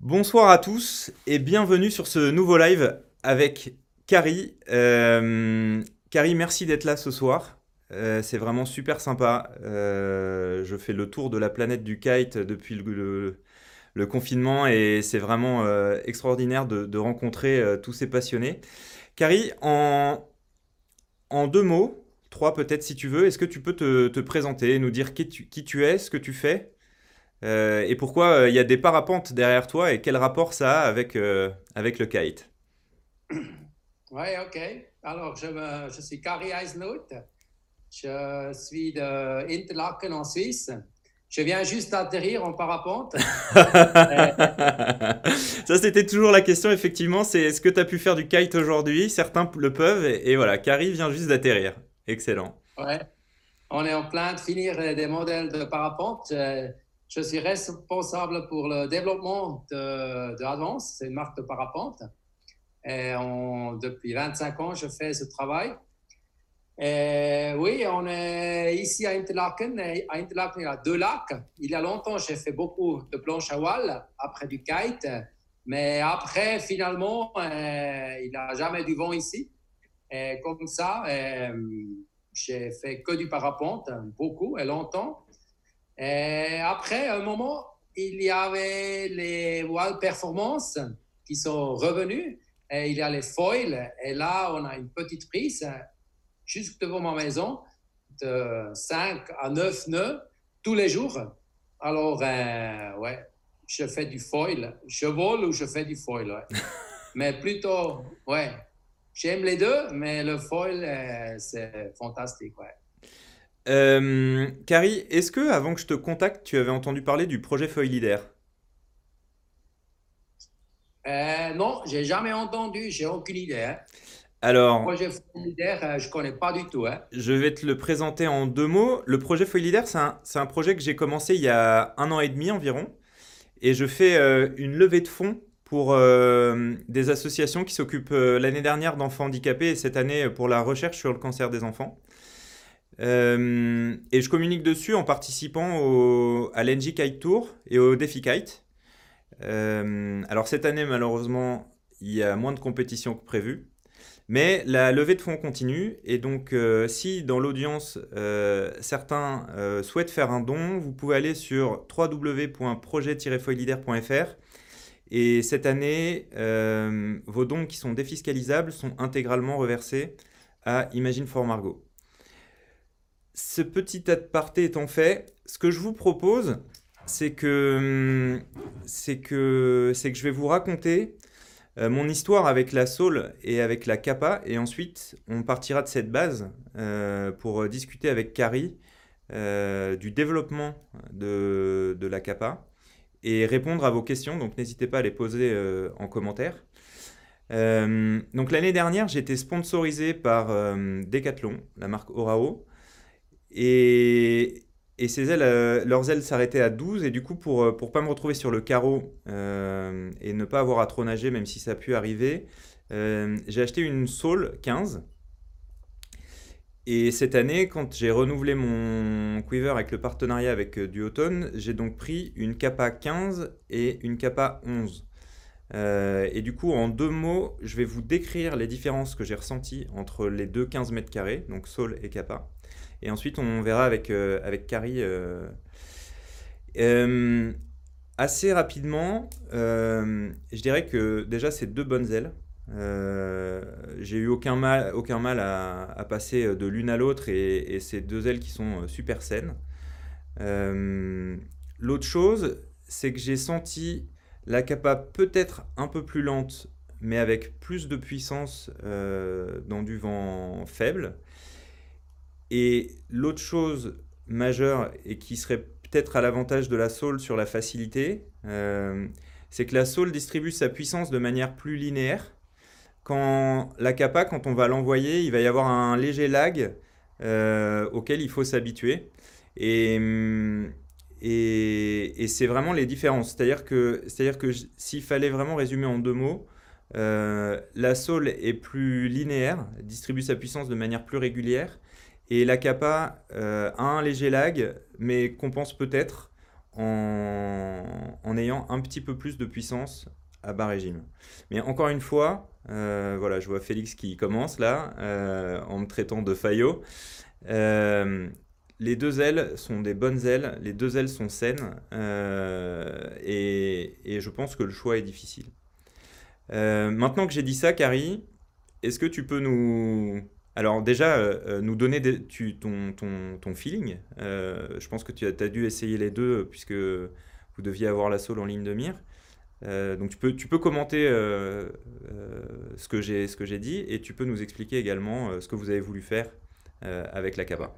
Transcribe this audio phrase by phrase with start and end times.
[0.00, 3.74] Bonsoir à tous et bienvenue sur ce nouveau live avec
[4.06, 4.56] Carrie.
[4.70, 7.58] Euh, Carrie, merci d'être là ce soir.
[7.92, 9.50] Euh, c'est vraiment super sympa.
[9.62, 13.42] Euh, je fais le tour de la planète du kite depuis le,
[14.06, 15.66] confinement et c'est vraiment
[16.06, 18.62] extraordinaire de, rencontrer tous ces passionnés.
[19.16, 20.26] Carrie, en,
[21.46, 24.90] deux mots, trois peut-être si tu veux, est-ce que tu peux te, te présenter, nous
[24.90, 26.72] dire qui tu es, ce que tu fais?
[27.44, 30.82] Euh, et pourquoi euh, il y a des parapentes derrière toi et quel rapport ça
[30.82, 32.50] a avec, euh, avec le kite?
[34.10, 34.58] Oui, OK.
[35.02, 37.06] Alors, je, me- je suis Kari Eisnout.
[37.90, 40.70] Je suis de Interlaken en Suisse.
[41.28, 43.14] Je viens juste d'atterrir en parapente.
[45.66, 48.54] Ça, c'était toujours la question, effectivement, c'est est-ce que tu as pu faire du kite
[48.54, 49.10] aujourd'hui?
[49.10, 51.74] Certains le peuvent et, et voilà, Carrie vient juste d'atterrir.
[52.06, 52.56] Excellent.
[52.78, 53.00] ouais.
[53.70, 56.32] On est en plein de finir des modèles de parapente.
[57.12, 60.94] Je suis responsable pour le développement de, de Advance.
[60.96, 62.04] C'est une marque de parapente.
[62.84, 65.74] Depuis 25 ans, je fais ce travail.
[66.78, 69.80] Oui, on est ici à Interlaken.
[70.08, 71.34] À Interlaken, il y a deux lacs.
[71.58, 75.08] Il y a longtemps, j'ai fait beaucoup de planche à voile après du kite.
[75.66, 79.50] Mais après, finalement, euh, il n'y a jamais du vent ici.
[80.12, 81.52] Et comme ça, euh,
[82.32, 85.26] j'ai fait que du parapente, beaucoup et longtemps.
[86.00, 90.78] Et après, un moment, il y avait les voiles performance
[91.26, 92.38] qui sont revenus.
[92.70, 93.92] Et il y a les foils.
[94.02, 95.68] Et là, on a une petite prise
[96.46, 97.60] juste devant ma maison
[98.22, 100.22] de 5 à 9 nœuds
[100.62, 101.18] tous les jours.
[101.80, 103.26] Alors, euh, ouais,
[103.66, 104.80] je fais du foil.
[104.86, 106.58] Je vole ou je fais du foil, ouais.
[107.14, 108.52] Mais plutôt, ouais,
[109.12, 112.72] j'aime les deux, mais le foil, euh, c'est fantastique, ouais.
[113.68, 117.68] Euh, Carrie, est-ce que avant que je te contacte, tu avais entendu parler du projet
[117.68, 118.20] Feuille Leader?
[121.06, 123.62] Euh, non, j'ai jamais entendu, j'ai aucune idée.
[123.62, 123.78] Hein.
[124.42, 126.84] Alors, Projet solidaire, euh, je connais pas du tout.
[126.86, 127.00] Hein.
[127.12, 129.02] je vais te le présenter en deux mots.
[129.06, 132.10] Le projet Feuille Leader, c'est un, un projet que j'ai commencé il y a un
[132.12, 132.86] an et demi environ.
[133.62, 138.96] Et je fais euh, une levée de fonds pour des associations qui s'occupent l'année dernière
[138.96, 141.98] d'enfants handicapés et cette année pour la recherche sur le cancer des enfants.
[143.00, 148.20] Euh, et je communique dessus en participant au- à l'NG Kite Tour et au Défi
[148.22, 148.64] Kite.
[149.42, 153.66] Euh, alors cette année, malheureusement, il y a moins de compétitions que prévu.
[154.28, 155.96] Mais la levée de fonds continue.
[156.04, 157.98] Et donc, euh, si dans l'audience,
[158.80, 159.46] certains
[159.82, 164.36] souhaitent faire un don, vous pouvez aller sur www.projet-foilidaire.fr.
[165.10, 166.28] Et cette année,
[167.26, 170.14] vos dons qui sont défiscalisables sont intégralement reversés
[170.64, 171.84] à Imagine for Margot.
[173.34, 176.58] Ce petit aparté étant fait, ce que je vous propose,
[177.06, 178.40] c'est que,
[178.86, 181.16] je vais vous raconter
[181.78, 185.88] euh, mon histoire avec la Saule et avec la Kappa, et ensuite on partira de
[185.88, 188.76] cette base euh, pour discuter avec Carrie
[189.32, 190.74] euh, du développement
[191.12, 192.66] de, de la Kappa
[193.22, 194.38] et répondre à vos questions.
[194.38, 196.64] Donc n'hésitez pas à les poser euh, en commentaire.
[197.52, 202.66] Euh, donc l'année dernière, j'ai été sponsorisé par euh, Decathlon, la marque Orao.
[203.52, 204.62] Et,
[205.08, 207.04] ces ailes, euh, leurs ailes s'arrêtaient à 12.
[207.04, 210.44] Et du coup, pour ne pour pas me retrouver sur le carreau euh, et ne
[210.44, 212.46] pas avoir à trop nager, même si ça a pu arriver,
[212.92, 215.02] euh, j'ai acheté une Saule 15.
[216.86, 221.74] Et cette année, quand j'ai renouvelé mon quiver avec le partenariat avec euh, Duotone, j'ai
[221.74, 225.06] donc pris une Kappa 15 et une Kappa 11.
[225.74, 229.34] Euh, et du coup, en deux mots, je vais vous décrire les différences que j'ai
[229.34, 232.50] ressenties entre les deux 15 mètres carrés, donc Saul et Kappa.
[233.02, 235.02] Et ensuite, on verra avec, euh, avec Carrie.
[235.02, 235.48] euh,
[236.78, 237.52] euh,
[238.18, 242.32] assez rapidement, je dirais que déjà, c'est deux bonnes ailes.
[243.98, 248.00] J'ai eu aucun mal, aucun mal à, passer de l'une à l'autre et, et c'est
[248.00, 249.54] deux ailes qui sont super saines.
[251.78, 254.06] L'autre chose, c'est que j'ai senti
[254.46, 256.68] la capa peut-être un peu plus lente,
[257.00, 261.14] mais avec plus de puissance dans du vent faible.
[262.50, 267.46] Et l'autre chose majeure et qui serait peut-être à l'avantage de la Saule sur la
[267.46, 269.06] facilité, euh,
[269.50, 272.34] c'est que la Saule distribue sa puissance de manière plus linéaire.
[273.02, 276.74] Quand la capa, quand on va l'envoyer, il va y avoir un léger lag
[277.22, 279.10] euh, auquel il faut s'habituer.
[279.56, 280.72] Et, hum,
[281.20, 283.34] et, et c'est vraiment les différences.
[283.34, 286.46] C'est-à-dire que, c'est-à-dire que s'il fallait vraiment résumer en deux mots,
[286.96, 291.78] euh, la Saule est plus linéaire, distribue sa puissance de manière plus régulière,
[292.30, 296.30] et la Kappa euh, a un léger lag, mais compense peut-être
[296.76, 300.06] en, ayant un petit peu plus de puissance
[300.42, 301.02] à bas régime.
[301.50, 305.86] Mais encore une fois, euh, voilà, je vois Félix qui commence là, euh, en me
[305.86, 306.82] traitant de faillot.
[308.82, 311.74] Les deux ailes sont des bonnes ailes, les deux ailes sont saines,
[313.22, 315.46] et, je pense que le choix est difficile.
[316.48, 318.24] maintenant que j'ai dit ça, Carrie,
[318.82, 320.22] est-ce que tu peux nous...
[320.56, 323.98] Alors déjà, nous donner ton, feeling.
[324.18, 328.40] je pense que tu as, dû essayer les deux, puisque vous deviez avoir la sole
[328.40, 328.94] en ligne de mire.
[329.64, 331.68] Euh, donc tu peux, tu peux commenter euh,
[332.10, 332.42] euh,
[332.76, 336.02] ce que j'ai dit et tu peux nous expliquer également ce que vous avez voulu
[336.02, 336.30] faire
[336.82, 337.74] avec la CAPA.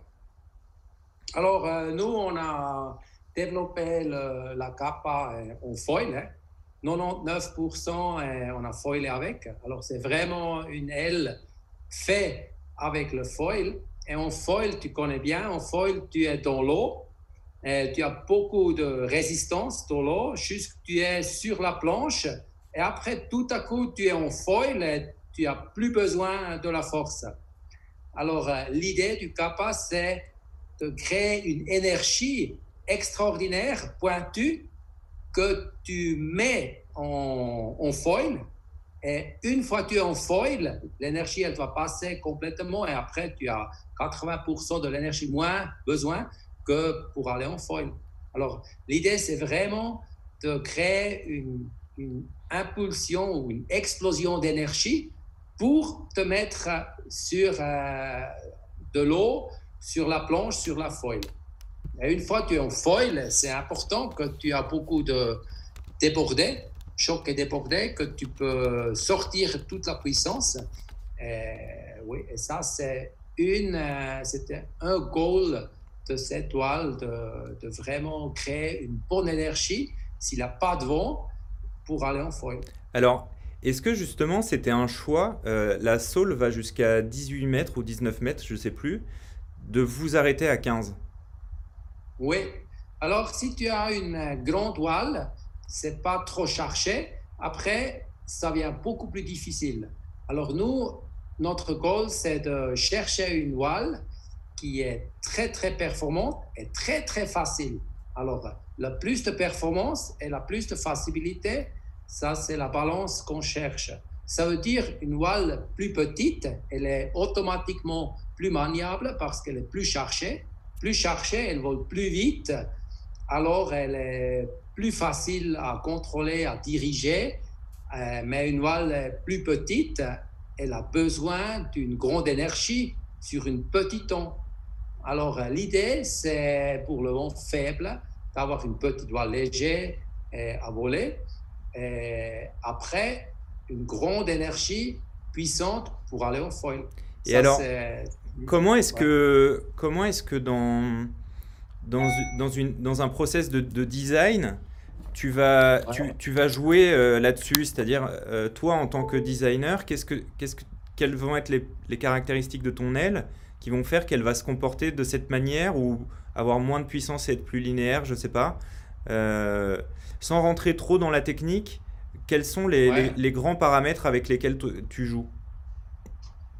[1.35, 2.99] Alors nous, on a
[3.35, 6.31] développé la CAPA en foil.
[6.85, 8.55] 99% hein.
[8.57, 9.49] on a foilé avec.
[9.65, 11.41] Alors c'est vraiment une aile
[11.89, 12.51] faite
[12.82, 13.79] avec le foil.
[14.08, 17.06] Et en foil, tu connais bien, en foil, tu es dans l'eau
[17.94, 22.26] tu as beaucoup de résistance dans l'eau, juste tu es sur la planche
[22.75, 26.69] et après tout à coup tu es en foil et tu n'as plus besoin de
[26.69, 27.25] la force.
[28.14, 30.25] Alors euh, l'idée du CAPA c'est
[30.81, 32.56] de créer une énergie
[32.88, 34.69] extraordinaire, pointue,
[35.32, 38.40] que tu mets en foil
[39.02, 43.34] et une fois que tu es en foil, l'énergie, elle va passer complètement et après,
[43.34, 43.69] tu as
[43.99, 46.31] 80% de l'énergie moins besoin
[46.64, 47.90] que pour aller en foil.
[48.32, 50.02] Alors, l'idée, c'est vraiment
[50.43, 51.69] de créer une,
[52.50, 55.10] impulsion ou une explosion d'énergie
[55.58, 56.69] pour te mettre
[57.08, 58.20] sur euh,
[58.93, 59.49] de l'eau,
[59.81, 61.20] sur la planche, sur la foil.
[62.02, 65.40] Et une fois que tu es en foil, c'est important que tu as beaucoup de
[66.00, 66.58] débordé,
[66.97, 70.59] choc et débordé, que tu peux sortir toute la puissance.
[71.21, 71.56] Et,
[72.06, 75.69] oui, et ça, c'est une, euh, c'était un goal
[76.09, 81.29] de cette toile de, vraiment créer une bonne énergie s'il n'a pas de vent
[81.85, 82.61] pour aller en foil.
[82.95, 83.29] Alors,
[83.62, 88.21] est-ce que justement c'était un choix euh, La Saule va jusqu'à 18 mètres ou 19
[88.21, 89.03] mètres, je ne sais plus,
[89.69, 90.95] de vous arrêter à 15
[92.19, 92.38] Oui.
[93.00, 95.31] Alors, si tu as une grande toile,
[95.67, 97.12] c'est pas trop cherché.
[97.38, 99.91] Après, ça devient beaucoup plus difficile.
[100.29, 100.91] Alors, nous,
[101.38, 104.05] notre goal, c'est de chercher une voile
[104.56, 107.81] qui est très, très performante et très, très facile.
[108.14, 108.49] Alors,
[108.79, 111.69] la plus de performance et la plus de facilité,
[112.06, 113.93] ça, c'est la balance qu'on cherche.
[114.26, 119.69] Ça veut dire une voile plus petite, elle est automatiquement plus maniable parce qu'elle est
[119.69, 120.44] plus chargée.
[120.81, 122.53] Plus chargée, elle vole plus vite.
[123.29, 127.39] Alors, elle est plus facile à contrôler, à diriger.
[127.95, 130.03] Euh, mais une voile plus petite,
[130.57, 134.33] elle a besoin d'une grande énergie sur une petite onde.
[135.05, 138.01] Alors, euh, l'idée, c'est pour le vent faible
[138.35, 139.95] d'avoir une petite voile légère
[140.33, 141.19] euh, à voler.
[141.75, 143.33] Et après,
[143.69, 145.01] une grande énergie
[145.33, 146.85] puissante pour aller au foil.
[147.27, 147.61] Et alors,
[148.47, 151.07] comment est-ce que, comment est-ce que dans,
[151.93, 152.09] dans,
[152.39, 154.56] dans, une, dans un process de, de design,
[155.12, 158.09] tu vas, tu, tu, vas jouer euh, là-dessus C'est-à-dire,
[158.55, 160.65] toi, en tant que designer, qu'est-ce que, qu'est-ce que,
[160.97, 163.27] quelles vont être les, les caractéristiques de ton aile
[163.61, 166.05] qui vont faire qu'elle va se comporter de cette manière ou
[166.35, 168.59] avoir moins de puissance et être plus linéaire, je ne sais pas.
[169.11, 169.81] Euh,
[170.21, 171.81] sans rentrer trop dans la technique,
[172.26, 175.28] quels sont les, les, grands paramètres avec lesquels tu joues?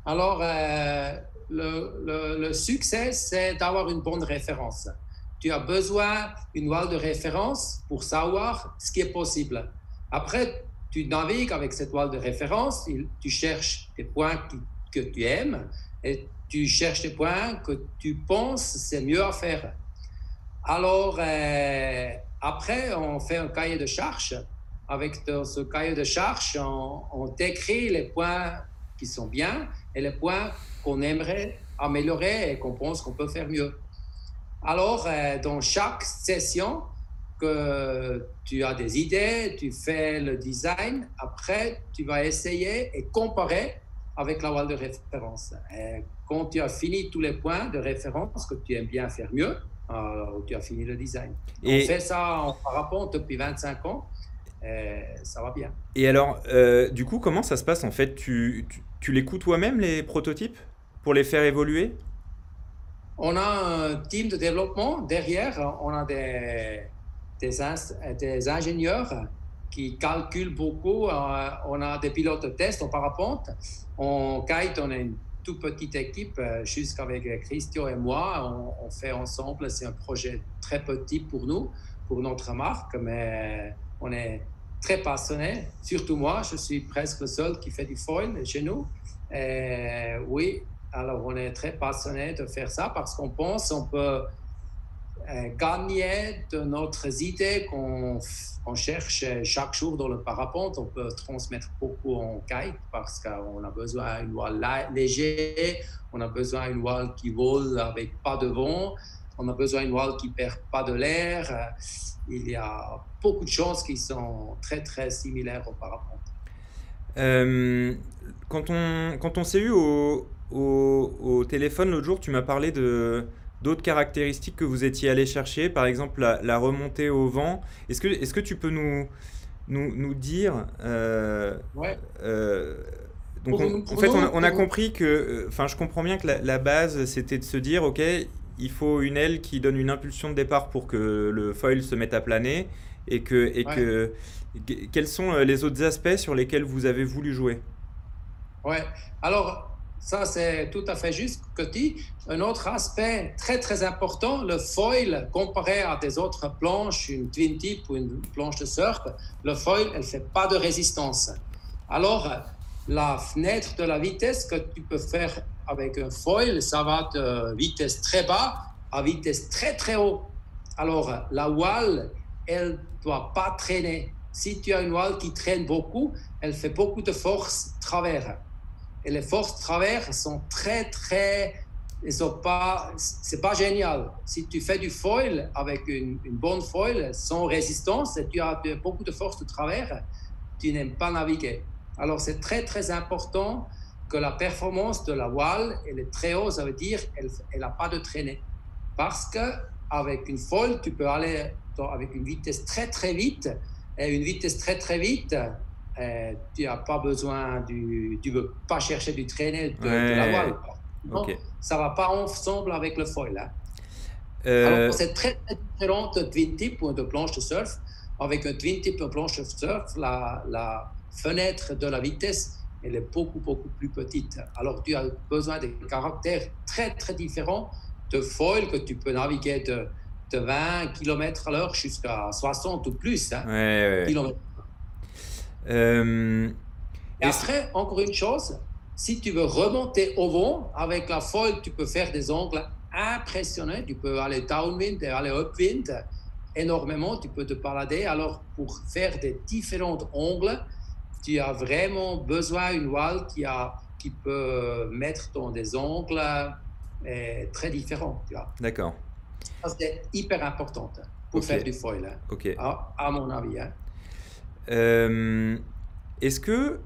[0.05, 1.17] Alors, euh,
[1.51, 4.89] le, le, succès, c'est d'avoir une bonne référence.
[5.43, 9.69] Tu as besoin d'une voile de référence pour savoir ce qui est possible.
[10.13, 12.89] Après, tu navigues avec cette voile de référence,
[13.21, 14.41] tu cherches des points
[14.93, 15.69] que tu aimes
[16.05, 19.73] et tu cherches des points que tu penses c'est mieux à faire.
[20.63, 24.41] Alors, euh, après, on fait un cahier de charge.
[24.87, 28.53] Avec ce cahier de charge, on, décrit les points
[28.97, 30.53] qui sont bien et les points
[30.85, 33.77] qu'on aimerait améliorer et qu'on pense qu'on peut faire mieux.
[34.65, 36.83] Alors, euh, dans chaque session,
[37.43, 43.75] que tu as des idées, tu fais le design, après, tu vas essayer et comparer
[44.17, 45.53] avec la voile de référence.
[45.77, 49.29] Et quand tu as fini tous les points de référence que tu aimes bien faire
[49.33, 49.57] mieux,
[49.89, 51.35] alors tu as fini le design.
[51.65, 54.07] Et On fait ça en parapente depuis 25 ans.
[54.65, 55.73] Et ça va bien.
[55.97, 58.15] Et alors, euh, du coup, comment ça se passe en fait?
[58.15, 60.57] Tu, tu, tu les coûtes toi-même, les prototypes,
[61.03, 61.93] pour les faire évoluer?
[63.19, 65.77] On a un team de développement derrière.
[65.83, 66.85] On a des,
[67.41, 69.27] des, ingénieurs
[69.71, 71.09] qui calculent beaucoup.
[71.09, 73.51] Euh, on a des pilotes de test en parapente.
[73.99, 78.75] En kite, on a une toute petite équipe, euh, jusqu'avec Christian et moi.
[78.83, 81.71] On, fait ensemble, c'est un projet très petit pour nous,
[82.07, 84.43] pour notre marque, mais on est
[84.81, 85.69] très passionné.
[85.83, 88.87] Surtout moi, je suis presque le seul qui fait du foil chez nous.
[89.35, 94.23] Et oui, alors on est très passionné de faire ça parce qu'on pense qu'on peut
[95.29, 98.19] euh, gagner de notre idées qu'on
[98.75, 100.79] cherche chaque jour dans le parapente.
[100.79, 105.77] On peut transmettre beaucoup en kite parce qu'on a besoin d'une voile légère,
[106.13, 108.95] on a besoin d'une voile qui vole avec pas de vent,
[109.39, 111.75] on a besoin d'une voile qui perd pas de l'air.
[112.29, 116.19] Il y a beaucoup de choses qui sont très très similaires au parapente.
[117.17, 117.95] Euh,
[118.49, 122.73] quand on, quand on s'est eu au, au, au téléphone l'autre jour, tu m'as parlé
[122.73, 123.27] de
[123.63, 127.61] d'autres caractéristiques que vous étiez allé chercher, par exemple la, remontée au vent.
[127.89, 129.09] Est-ce que, est que tu peux nous,
[129.69, 130.67] nous, nous dire...
[130.81, 131.99] Euh, ouais.
[132.23, 132.77] Euh,
[133.45, 135.05] donc en fait, on, a compris que...
[135.05, 138.01] Euh, enfin, je comprends bien que la, base, c'était de se dire, OK,
[138.59, 141.95] il faut une aile qui donne une impulsion de départ pour que le foil se
[141.95, 142.69] mette à planer.
[143.09, 143.53] Et que...
[143.55, 144.13] Et que
[144.93, 147.63] quels sont les autres aspects sur lesquels vous avez voulu jouer?
[148.65, 148.85] Ouais.
[149.23, 149.72] Alors,
[150.05, 151.95] ça, c'est tout à fait juste que tu
[152.29, 157.57] Un autre aspect très, très important, le foil, comparé à des autres planches, une twin
[157.57, 159.01] tip ou une planche de surf,
[159.45, 161.31] le foil, elle ne fait pas de résistance.
[161.89, 162.29] Alors,
[162.89, 167.55] la fenêtre de la vitesse que tu peux faire avec un foil, ça va de
[167.57, 168.57] vitesse très bas
[168.91, 170.23] à vitesse très, très haut.
[170.77, 172.11] Alors, la voile,
[172.49, 174.13] elle ne doit pas traîner.
[174.33, 178.37] Si tu as une voile qui traîne beaucoup, elle fait beaucoup de force travers
[179.05, 181.55] et les forces travers sont très, très.
[182.05, 182.93] Ils sont pas.
[182.97, 184.11] C'est pas génial.
[184.25, 189.05] Si tu fais du foil avec une, bonne foil sans résistance et tu as beaucoup
[189.05, 190.03] de force de travers,
[190.59, 191.63] tu n'aimes pas naviguer.
[191.99, 193.69] Alors c'est très, très important
[194.09, 197.71] que la performance de la voile, elle est très haute, ça veut dire qu'elle n'a
[197.71, 198.43] pas de traînée.
[198.97, 199.53] Parce que
[199.91, 203.49] avec une foil, tu peux aller avec une vitesse très, très vite.
[203.99, 205.37] Et une vitesse très, très vite,
[205.99, 210.55] euh, tu n'as pas besoin du, tu veux pas chercher du traîner de, la voile.
[211.61, 213.37] ça va pas ensemble avec le foil.
[213.37, 213.51] Hein.
[214.47, 217.79] Euh, Alors, c'est très, très différent de twin tip ou de planche de surf.
[218.19, 222.97] Avec un twin tip ou planche de surf, la, la, fenêtre de la vitesse, elle
[222.97, 224.41] est beaucoup, beaucoup plus petite.
[224.57, 227.71] Alors, tu as besoin de caractères très, très différents
[228.11, 229.87] de foil que tu peux naviguer de,
[230.33, 233.45] de 20 km à l'heure jusqu'à 60 ou plus hein,
[235.69, 236.51] euh,
[237.21, 238.59] et après, encore une chose,
[238.97, 243.83] si tu veux remonter au vent, avec la foil, tu peux faire des angles impressionnants.
[243.87, 246.05] Tu peux aller downwind et aller upwind
[246.55, 247.17] énormément.
[247.19, 248.05] Tu peux te balader.
[248.05, 250.61] Alors, pour faire des différents angles,
[251.25, 257.45] tu as vraiment besoin d'une voile qui, a, qui peut mettre dans des angles euh,
[257.53, 258.25] très différents.
[258.61, 258.95] D'accord.
[259.79, 260.93] C'est hyper important
[261.31, 262.19] pour faire du foil,
[262.59, 263.59] hein, à, mon avis.
[263.59, 263.73] Hein.
[264.71, 265.57] Euh,
[266.21, 266.81] est-ce que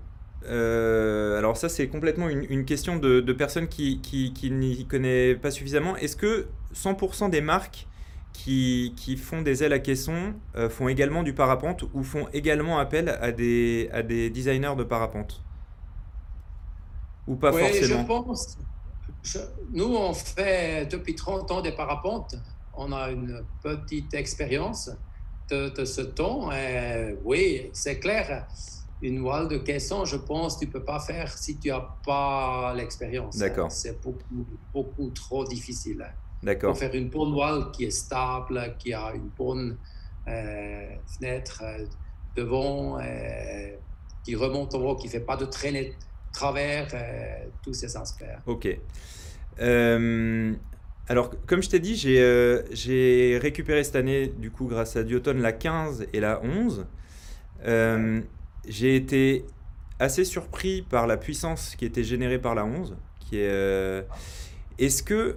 [0.49, 5.97] euh, alors ça c'est complètement une, question de, personnes qui, qui, n'y connaissent pas suffisamment.
[5.97, 7.87] Est-ce que 100% des marques
[8.33, 12.79] qui, qui, font des ailes à caisson euh, font également du parapente ou font également
[12.79, 15.43] appel à des, à des designers de parapente?
[17.27, 18.59] Ou pas oui, forcément je pense.
[19.73, 22.37] nous, on fait depuis 30 ans des parapentes.
[22.75, 24.91] On a une petite expérience
[25.51, 26.51] de, ce ton.
[27.25, 28.47] oui, c'est clair.
[29.03, 33.37] Une voile de caisson, je pense, tu peux pas faire si tu n'as pas l'expérience.
[33.37, 33.71] D'accord.
[33.71, 36.07] C'est beaucoup, beaucoup trop difficile.
[36.43, 36.71] D'accord.
[36.71, 39.77] Pour faire une bonne voile qui est stable, qui a une bonne
[40.29, 41.85] euh, fenêtre euh,
[42.37, 43.77] devant, euh,
[44.25, 45.95] qui remonte au haut, qui fait pas de traînée
[46.33, 46.89] travers,
[47.63, 48.25] tous ces aspects.
[48.45, 48.69] Ok.
[51.09, 55.37] Alors, comme je t'ai dit, euh, j'ai récupéré cette année, du coup, grâce à Dioton,
[55.39, 56.87] la 15 et la 11.
[57.65, 58.21] Euh,
[58.67, 59.45] j'ai été
[60.01, 62.97] assez surpris par la puissance qui était générée par la 11.
[63.21, 64.03] Qui est, euh,
[64.79, 65.37] est-ce que,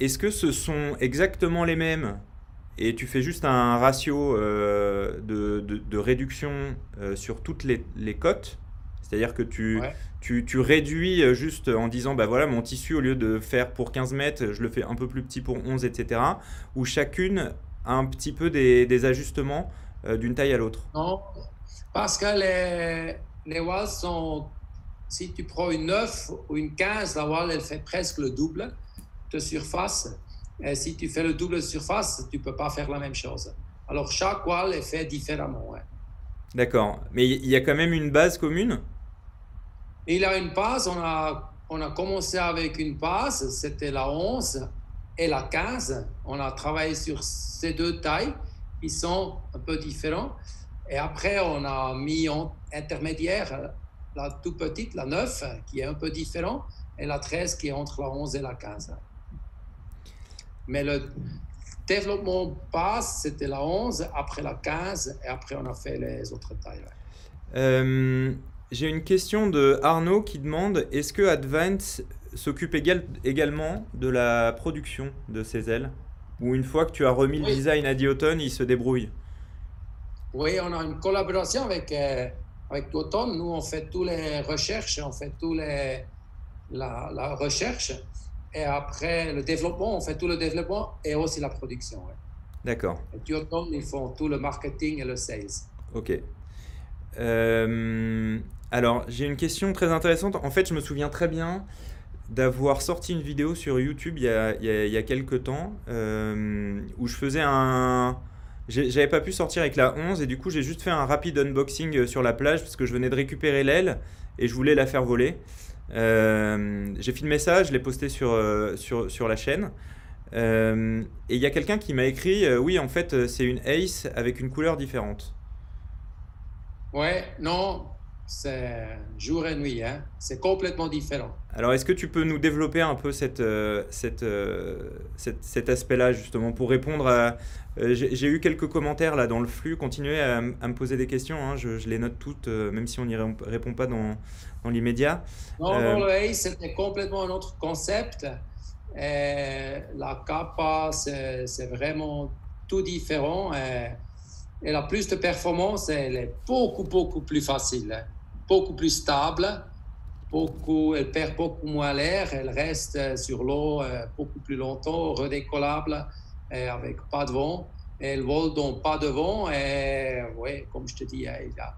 [0.00, 2.18] est-ce que ce sont exactement les mêmes?
[2.76, 6.74] Et tu fais juste un ratio de, réduction
[7.14, 8.58] sur toutes les, les cotes
[9.14, 9.80] c'est-à-dire que tu,
[10.20, 13.72] tu, tu, réduis euh, juste en disant, bah voilà, mon tissu, au lieu de faire
[13.72, 16.20] pour 15 mètres, je le fais un peu plus petit pour 11, etc.
[16.74, 17.52] Ou chacune
[17.84, 19.70] a un petit peu des, des ajustements
[20.04, 21.20] euh, d'une taille à l'autre Non,
[21.92, 23.14] parce que les,
[23.46, 24.46] les walls sont,
[25.08, 28.74] si tu prends une 9 ou une 15, la wall, elle fait presque le double
[29.30, 30.18] de surface.
[30.60, 33.14] Et si tu fais le double de surface, tu ne peux pas faire la même
[33.14, 33.54] chose.
[33.86, 35.72] Alors, chaque wall est fait différemment.
[36.52, 37.00] D'accord.
[37.12, 38.80] Mais il y a quand même une base commune?
[40.06, 44.68] Il a une passe, on a, on a commencé avec une passe, c'était la 11.
[45.16, 46.06] et la 15.
[46.24, 48.34] On a travaillé sur ces deux tailles
[48.80, 50.36] qui sont un peu différents.
[50.90, 53.70] Et après, on a mis en intermédiaire
[54.16, 56.64] la toute petite, la 9, qui est un peu différent,
[56.98, 58.94] et la 13 qui est entre la 11 et la 15.
[60.68, 61.10] Mais le
[61.86, 66.54] développement passe, c'était la 11, après la 15, et après on a fait les autres
[66.54, 66.84] tailles.
[67.56, 68.34] Euh,
[68.70, 72.02] j'ai une question de Arnaud qui demande est-ce que Advance
[72.34, 75.90] s'occupe également de la production de ces ailes?
[76.40, 79.10] Ou une fois que tu as remis le design à Dioton, il se débrouille?
[80.32, 82.26] Oui, on a une collaboration avec, euh,
[82.70, 83.28] avec Dioton.
[83.28, 86.04] Nous, on fait toutes les recherches, on fait tous les,
[86.72, 87.92] la, recherche.
[88.52, 92.02] Et après le développement, on fait tout le développement et aussi la production.
[92.64, 93.00] D'accord.
[93.14, 95.46] Et Dioton, ils font tout le marketing et le sales.
[95.94, 96.20] Ok.
[97.18, 98.38] Euh,
[98.70, 100.36] alors, j'ai une question très intéressante.
[100.36, 101.64] En fait, je me souviens très bien
[102.30, 104.28] d'avoir sorti une vidéo sur YouTube il y
[104.96, 108.18] a, quelques temps euh, où je faisais un...
[108.68, 111.38] J'avais pas pu sortir avec la 11 et du coup j'ai juste fait un rapide
[111.38, 113.98] unboxing euh, sur la plage parce que je venais de récupérer l'aile
[114.38, 115.36] et je voulais la faire voler.
[115.94, 118.40] Euh, j'ai filmé ça, je l'ai posté sur,
[118.76, 119.70] sur, sur, la chaîne.
[120.32, 124.40] et il y a quelqu'un qui m'a écrit Oui, en fait, c'est une Ace avec
[124.40, 125.33] une couleur différente.
[126.94, 127.86] Ouais, non,
[128.24, 128.86] c'est
[129.18, 130.04] jour et nuit, hein.
[130.20, 131.34] c'est complètement différent.
[131.52, 133.82] Alors, est-ce que tu peux nous développer un peu cette, euh,
[134.22, 137.36] euh, cette, cet aspect-là, justement, pour répondre à...
[137.78, 141.36] Euh, j'ai eu quelques commentaires là dans le flux, continuez à, me poser des questions,
[141.36, 141.56] hein.
[141.56, 144.16] je, les note toutes, même si on n'y répond pas dans,
[144.62, 145.24] dans l'immédiat.
[145.58, 148.24] Non, non, le c'était complètement un autre concept.
[148.94, 152.30] la capa, c'est vraiment
[152.68, 153.52] tout différent.
[153.52, 153.88] Et
[154.64, 158.04] elle a plus de performance, elle est beaucoup, beaucoup plus facile, hein.
[158.48, 159.62] beaucoup plus stable,
[160.30, 166.06] beaucoup, elle perd beaucoup moins l'air, elle reste sur l'eau euh, beaucoup plus longtemps, redécollable,
[166.50, 167.68] et avec pas de vent.
[168.00, 169.50] Elle vole donc pas de vent.
[169.50, 171.74] Et oui, comme je te dis, il y a,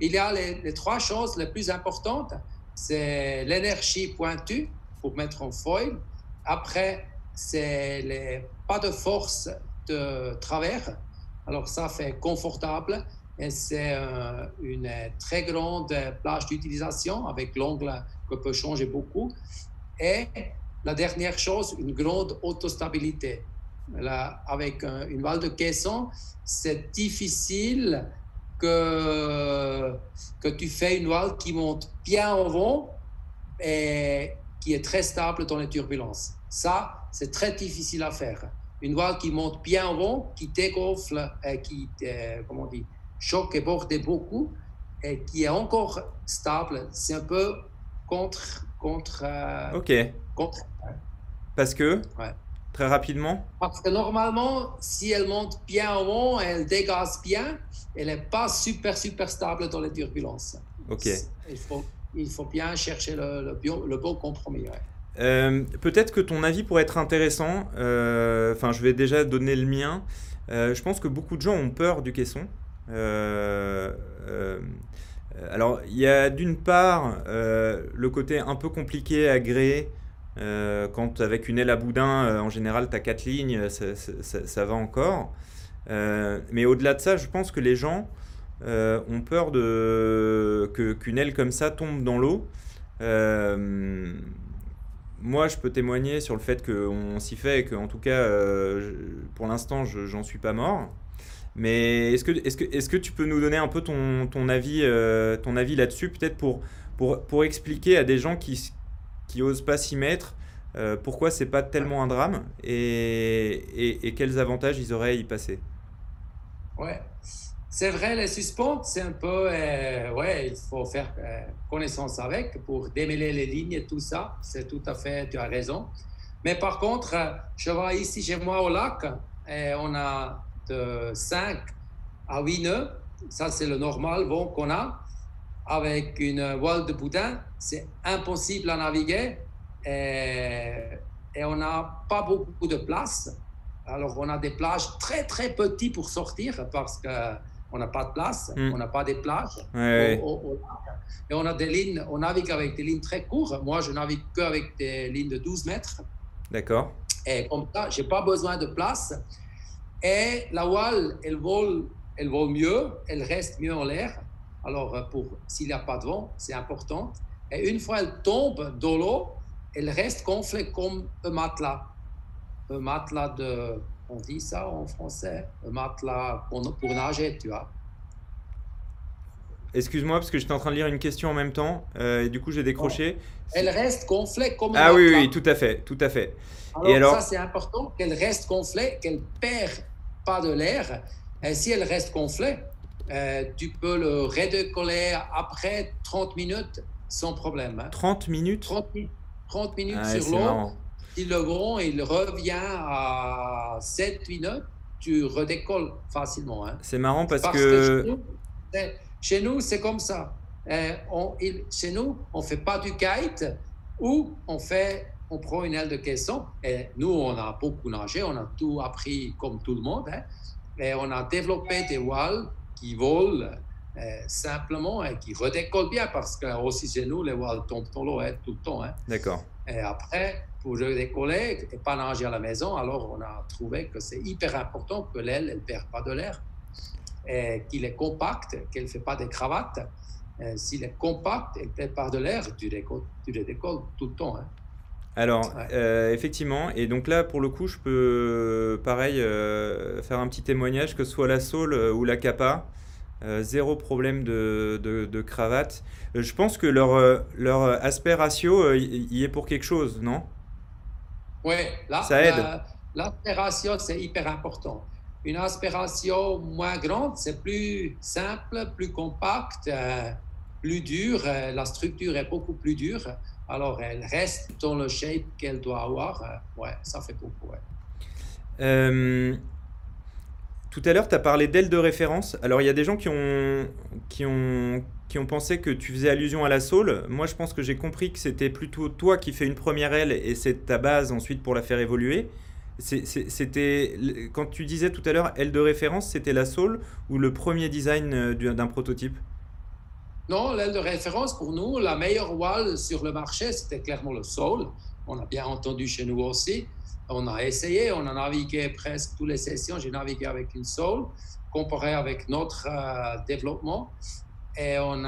[0.00, 2.34] il y a les, trois choses les plus importantes.
[2.74, 4.68] C'est l'énergie pointue
[5.00, 5.98] pour mettre en foil.
[6.44, 9.48] Après, c'est les pas de force
[9.88, 10.96] de travers
[11.46, 13.04] alors ça fait confortable
[13.38, 17.92] et c'est euh, une très grande plage d'utilisation avec l'angle
[18.30, 19.32] que peut changer beaucoup.
[19.98, 20.26] Et
[20.84, 23.44] la dernière chose, une grande autostabilité.
[23.92, 26.08] Là, avec une balle de caisson,
[26.42, 28.08] c'est difficile
[28.58, 29.94] que,
[30.40, 32.98] que tu fais une voile qui monte bien au vent
[33.60, 36.32] et qui est très stable dans les turbulences.
[36.48, 38.48] Ça, c'est très difficile à faire
[38.82, 42.84] une voile qui monte bien vent, qui dégonfle, et qui, euh, comment on dit,
[43.18, 44.52] choque et borde beaucoup,
[45.02, 46.88] et qui est encore stable.
[46.92, 47.54] C'est un peu
[48.06, 48.66] contre.
[48.78, 49.92] contre euh, ok.
[50.34, 50.58] Contre,
[51.56, 52.02] Parce que
[52.72, 57.56] Très rapidement Parce que normalement, si elle monte bien vent, elle dégaze bien,
[57.94, 60.56] elle n'est pas super, super stable dans les turbulences.
[60.90, 61.08] Ok.
[61.48, 61.84] Il faut,
[62.16, 64.66] il faut bien chercher le, le, le bon compromis.
[65.20, 67.70] Euh, peut-être que ton avis pourrait être intéressant.
[67.76, 70.02] Euh, enfin, je vais déjà donner le mien.
[70.50, 72.46] Euh, je pense que beaucoup de gens ont peur du caisson.
[75.50, 79.90] alors, il y a d'une part le côté un peu compliqué à gréer.
[80.36, 85.32] quand avec une aile à boudin, en général, tu as quatre lignes, ça, va encore.
[85.88, 88.08] mais au-delà de ça, je pense que les gens
[88.62, 92.48] ont peur de, qu'une aile comme ça tombe dans l'eau
[95.24, 98.92] moi, je peux témoigner sur le fait qu'on s'y fait et qu'en tout cas, euh,
[99.34, 100.92] pour l'instant, j'en suis pas mort.
[101.56, 104.50] Mais est-ce que, est que, est que tu peux nous donner un peu ton, ton
[104.50, 106.60] avis, euh, avis là-dessus, peut-être pour,
[106.98, 108.70] pour, pour expliquer à des gens qui
[109.26, 110.34] qui pas s'y mettre
[110.76, 115.12] euh, pourquoi c'est pas tellement un drame et, et, et, quels avantages ils auraient à
[115.12, 115.58] y passer?
[116.76, 117.00] Ouais,
[117.76, 122.64] c'est vrai, les suspentes, c'est un peu, euh, ouais, il faut faire euh, connaissance avec
[122.64, 124.36] pour démêler les lignes et tout ça.
[124.42, 125.88] C'est tout à fait, tu as raison.
[126.44, 129.04] Mais par contre, euh, je vois ici chez moi au lac,
[129.48, 131.58] et on a de 5
[132.28, 132.90] à 8 nœuds.
[133.28, 135.00] Ça, c'est le normal bon qu'on a.
[135.66, 139.38] Avec une voile de boudin, c'est impossible à naviguer
[139.84, 140.74] et,
[141.34, 143.36] et on n'a pas beaucoup de place.
[143.84, 147.08] Alors, on a des plages très, très petites pour sortir parce que
[147.74, 148.72] on n'a pas de place, hmm.
[148.72, 149.58] on n'a pas de plages.
[149.74, 153.60] et on a des lignes, on navigue avec des lignes très courtes.
[153.64, 156.02] Moi, je navigue qu'avec des lignes de 12 mètres.
[156.52, 156.92] D'accord.
[157.26, 159.12] Et comme ça, je n'ai pas besoin de place.
[160.00, 164.20] Et la voile, elle vole, elle vole mieux, elle reste mieux en l'air.
[164.64, 167.12] Alors, pour s'il n'y a pas de vent, c'est important.
[167.50, 169.32] Et une fois elle tombe dans l'eau,
[169.74, 171.86] elle reste gonflée comme un matelas.
[172.70, 177.70] un matelas de, on dit ça en français, un matelas pour, pour nager, tu vois.
[179.74, 182.28] Excuse-moi, parce que j'étais en train de lire une question en même temps, euh, et
[182.28, 183.18] du coup j'ai décroché.
[183.54, 186.36] Elle reste gonflée comme Ah oui, oui, tout à fait, tout à fait.
[186.76, 187.14] Alors, et alors...
[187.14, 189.72] ça c'est important, qu'elle reste gonflée, qu'elle perd
[190.24, 191.02] pas de l'air.
[191.42, 192.56] Et si elle reste gonflée,
[193.10, 197.86] euh, tu peux le redécoller après 30 minutes sans problème.
[197.90, 198.30] 30 hein.
[198.30, 198.62] minutes?
[199.48, 200.70] 30, minutes ah sur l'eau.
[201.14, 204.64] Si le gros il revient à 7 minutes,
[204.98, 206.66] tu redécolles facilement.
[206.66, 206.78] Hein.
[206.82, 208.18] C'est marrant parce, que...
[209.20, 210.34] chez nous, c'est comme ça.
[210.70, 211.36] Euh, on,
[211.70, 213.44] chez nous, on ne fait pas du kite
[214.00, 218.22] ou on fait on prend une aile de caisson et nous, on a beaucoup nagé,
[218.22, 220.08] on a tout appris comme tout le monde.
[220.12, 220.22] Hein,
[220.78, 223.50] et on a développé des voiles qui volent
[223.96, 228.04] euh, simplement et qui redécollent bien parce que aussi chez nous, les voiles tombent dans
[228.04, 228.82] l'eau hein, tout le temps.
[228.82, 228.94] Hein.
[229.08, 229.44] D'accord.
[229.66, 234.00] Et après, pour décoller et pas nager à la maison, alors on a trouvé que
[234.00, 236.42] c'est hyper important que l'aile ne perd pas de l'air,
[237.68, 239.78] qu'il est compact, qu'elle ne fait pas des cravates.
[240.56, 244.14] S'il est compact et ne perd pas de l'air, tu, tu le décolles tout le
[244.14, 244.36] temps.
[244.38, 244.48] Hein.
[245.16, 250.26] Alors, euh, effectivement, et donc là, pour le coup, je peux, pareil, euh, faire un
[250.26, 252.66] petit témoignage, que ce soit la Saule euh, ou la Kappa,
[253.40, 255.82] zéro problème de, de, cravate.
[256.14, 260.24] je pense que leur, leur aspect ratio y est pour quelque chose, non?
[261.44, 261.54] Oui,
[261.88, 262.62] là, ça aide.
[262.94, 264.84] L'aspect ratio, c'est hyper important.
[265.24, 269.70] Une aspiration moins grande, c'est plus simple, plus compact,
[270.62, 273.16] plus dur, la structure est beaucoup plus dure.
[273.48, 276.22] Alors, elle reste dans le shape qu'elle doit avoir.
[276.22, 277.48] Euh, ouais, ça fait beaucoup.
[277.48, 277.58] Ouais.
[278.60, 279.36] Euh,
[280.70, 282.36] tout à l'heure, tu as parlé d'aile de référence.
[282.42, 283.68] Alors, il y a des gens qui ont,
[284.08, 287.04] qui, ont, qui ont pensé que tu faisais allusion à la saule.
[287.08, 290.12] Moi, je pense que j'ai compris que c'était plutôt toi qui fais une première aile
[290.12, 292.28] et c'est ta base ensuite pour la faire évoluer.
[292.78, 293.96] C'était
[294.32, 297.68] quand tu disais tout à l'heure aile de référence, c'était la saule ou le premier
[297.68, 299.16] design euh, d'un prototype?
[300.28, 304.22] Non, l'aile de référence pour nous, la meilleure wall sur le marché, c'était clairement le
[304.22, 304.68] sol.
[305.06, 306.66] On a bien entendu chez nous aussi.
[307.08, 309.78] On a essayé, on a navigué presque toutes les sessions.
[309.78, 311.04] J'ai navigué avec une sol,
[311.52, 313.92] comparé avec notre euh, développement.
[314.56, 315.02] Et on,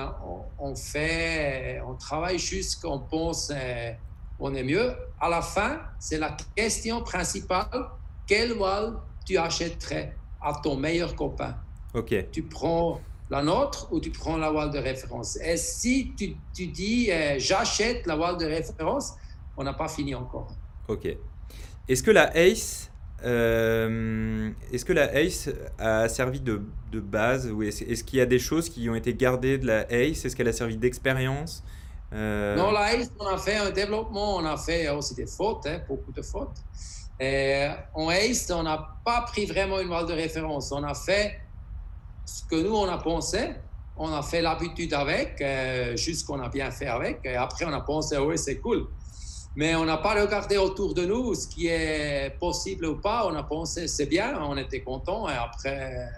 [0.58, 3.92] on, fait, on travaille jusqu'on pense euh,
[4.38, 4.92] on est mieux.
[5.20, 7.90] À la fin, c'est la question principale
[8.26, 11.54] quelle wall tu achèterais à ton meilleur copain?
[11.94, 12.30] Ok.
[12.32, 15.36] Tu prends la nôtre ou tu prends la voile de référence?
[15.36, 19.14] Et si tu, tu dis euh, j'achète la voile de référence,
[19.56, 20.48] on n'a pas fini encore.
[20.88, 21.08] Ok.
[21.88, 22.90] Est-ce que la ACE,
[23.24, 28.22] euh, est-ce que la ACE a servi de, de base ou est-ce, est qu'il y
[28.22, 30.24] a des choses qui ont été gardées de la ACE?
[30.24, 31.64] Est-ce qu'elle a servi d'expérience?
[32.12, 32.56] Euh...
[32.56, 35.80] Non, la ACE, on a fait un développement, on a fait aussi des fautes, hein,
[35.88, 36.56] beaucoup de fautes.
[37.18, 40.70] Et en ACE, on n'a pas pris vraiment une voile de référence.
[40.72, 41.40] On a fait
[42.26, 43.54] ce que nous, on a pensé,
[43.96, 47.72] on a fait l'habitude avec, euh, juste qu'on a bien fait avec, et après on
[47.72, 48.88] a pensé, oui, c'est cool.
[49.56, 53.26] Mais on n'a pas regardé autour de nous ce qui est possible ou pas.
[53.26, 56.10] On a pensé, c'est bien, on était content, et après,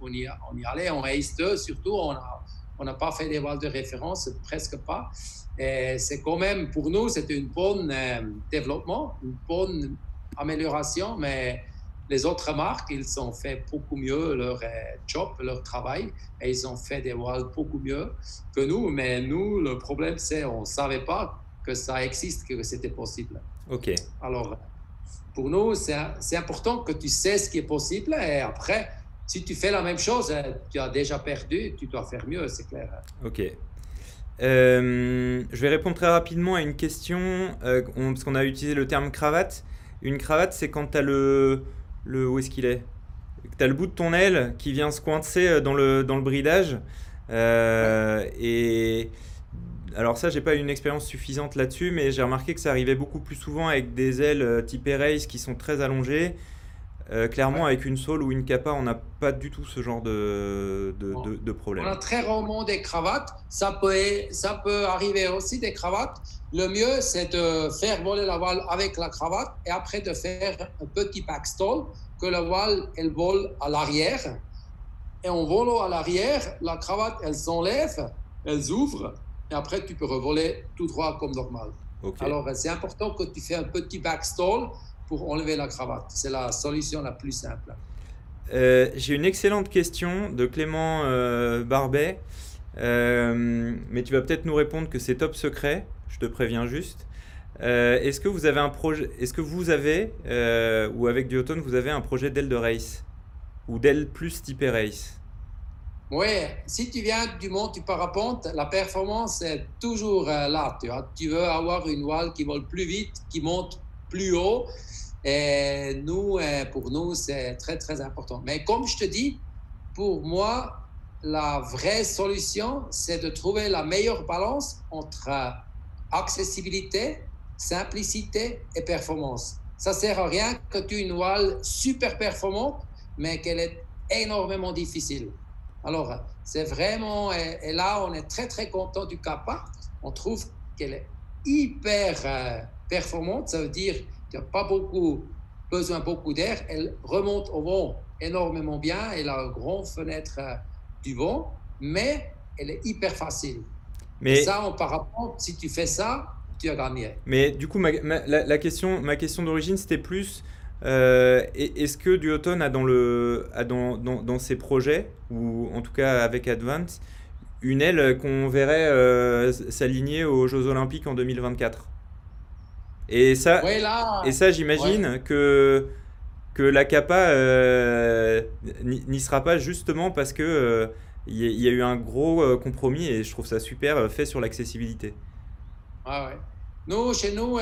[0.00, 0.28] on y,
[0.64, 1.98] allait, on 2 surtout,
[2.78, 5.10] on n'a pas fait des voiles de référence, presque pas.
[5.58, 9.96] Et c'est quand même, pour nous, c'était une bonne euh, développement, une bonne
[10.36, 11.64] amélioration, mais
[12.10, 14.68] les autres marques, ils ont fait beaucoup mieux leur euh,
[15.06, 18.12] job, leur travail, et ils ont fait des voiles beaucoup mieux
[18.54, 18.88] que nous.
[18.90, 23.40] Mais nous, le problème, c'est on ne savait pas que ça existe, que c'était possible.
[23.70, 23.90] OK.
[24.22, 24.56] Alors,
[25.34, 28.90] pour nous, c'est important que tu sais ce qui est possible, et après,
[29.26, 32.46] si tu fais la même chose, euh, tu as déjà perdu, tu dois faire mieux,
[32.48, 32.90] c'est clair.
[33.24, 33.42] OK.
[34.42, 39.10] Euh, je vais répondre très rapidement à une question, parce qu'on a utilisé le terme
[39.10, 39.64] cravate.
[40.02, 41.64] Une cravate, c'est quand tu as le,
[42.04, 42.82] le, où est-ce qu'il est,
[43.58, 46.16] Tu as le bout de ton aile qui vient se coincer euh, dans le, dans
[46.16, 46.78] le bridage.
[47.30, 49.10] Euh, et
[49.96, 52.94] alors ça, j'ai pas eu une expérience suffisante là-dessus, mais j'ai remarqué que ça arrivait
[52.94, 56.36] beaucoup plus souvent avec des ailes euh, type race qui sont très allongées.
[57.30, 60.94] clairement, avec une sole ou une capa, on n'a pas du tout ce genre de,
[60.98, 61.84] de, de, problème.
[61.84, 63.30] On a très rarement des cravates.
[63.48, 63.94] Ça peut,
[64.30, 66.16] ça peut arriver aussi des cravates.
[66.52, 70.56] Le mieux, c'est de faire voler la voile avec la cravate et après de faire
[70.80, 71.84] un petit backstall,
[72.20, 74.38] que la voile, elle vole à l'arrière.
[75.22, 78.10] Et en volant à l'arrière, la cravate, elle s'enlève,
[78.44, 79.14] elle ouvre,
[79.54, 81.68] et après, tu peux revoler tout droit comme normal.
[82.18, 84.68] Alors, c'est important que tu fais un petit backstall
[85.06, 86.06] pour enlever la cravate.
[86.08, 87.72] C'est la solution la plus simple.
[88.52, 92.18] Euh, j'ai une excellente question de Clément euh, Barbet,
[92.78, 97.06] euh, mais tu vas peut-être nous répondre que c'est top secret je te préviens juste.
[97.60, 100.12] est-ce que vous avez un projet, est-ce que vous avez,
[100.94, 103.04] ou avec Duotone, vous avez un projet d'aile de race?
[103.68, 105.20] Ou d'aile plus type race?
[106.14, 106.28] Oui,
[106.66, 110.78] si tu viens du monde du parapente, la performance est toujours là.
[111.16, 114.66] Tu, veux avoir une voile qui vole plus vite, qui monte plus haut.
[115.24, 116.38] Et nous,
[116.70, 118.40] pour nous, c'est très, très important.
[118.46, 119.40] Mais comme je te dis,
[119.92, 120.84] pour moi,
[121.24, 125.30] la vraie solution, c'est de trouver la meilleure balance entre
[126.12, 127.24] accessibilité,
[127.56, 129.56] simplicité et performance.
[129.78, 132.82] Ça sert à rien que tu aies une voile super performante,
[133.18, 135.32] mais qu'elle est énormément difficile.
[135.84, 136.12] Alors,
[136.44, 139.64] c'est vraiment, et, là, on est très, très content du CAPA.
[140.02, 140.44] On trouve
[140.76, 141.06] qu'elle est
[141.44, 143.48] hyper euh, performante.
[143.48, 145.24] Ça veut dire qu'il n'y a pas beaucoup,
[145.70, 146.64] besoin beaucoup d'air.
[146.68, 149.12] Elle remonte au vent énormément bien.
[149.12, 150.54] Elle a une grande fenêtre euh,
[151.02, 153.62] du vent, mais elle est hyper facile.
[154.20, 156.26] Mais ça, en parapente, si tu fais ça,
[156.58, 157.16] tu as gagné.
[157.26, 160.44] Mais du coup, ma, la, question, ma question d'origine, c'était plus
[160.82, 165.80] euh, est-ce que Duotone a dans, le, a dans, dans, dans, ses projets, ou en
[165.80, 167.00] tout cas avec Advance,
[167.62, 171.88] une aile qu'on verrait euh, s'aligner aux Jeux Olympiques en 2024
[173.08, 173.62] Et ça,
[174.26, 175.88] et ça j'imagine que
[176.52, 178.42] que la CAPA euh,
[178.84, 180.90] n'y sera pas justement parce que
[181.26, 185.14] il y, a eu un gros compromis et je trouve ça super fait sur l'accessibilité.
[186.04, 186.36] Ah ouais.
[186.86, 187.58] Nous, chez nous,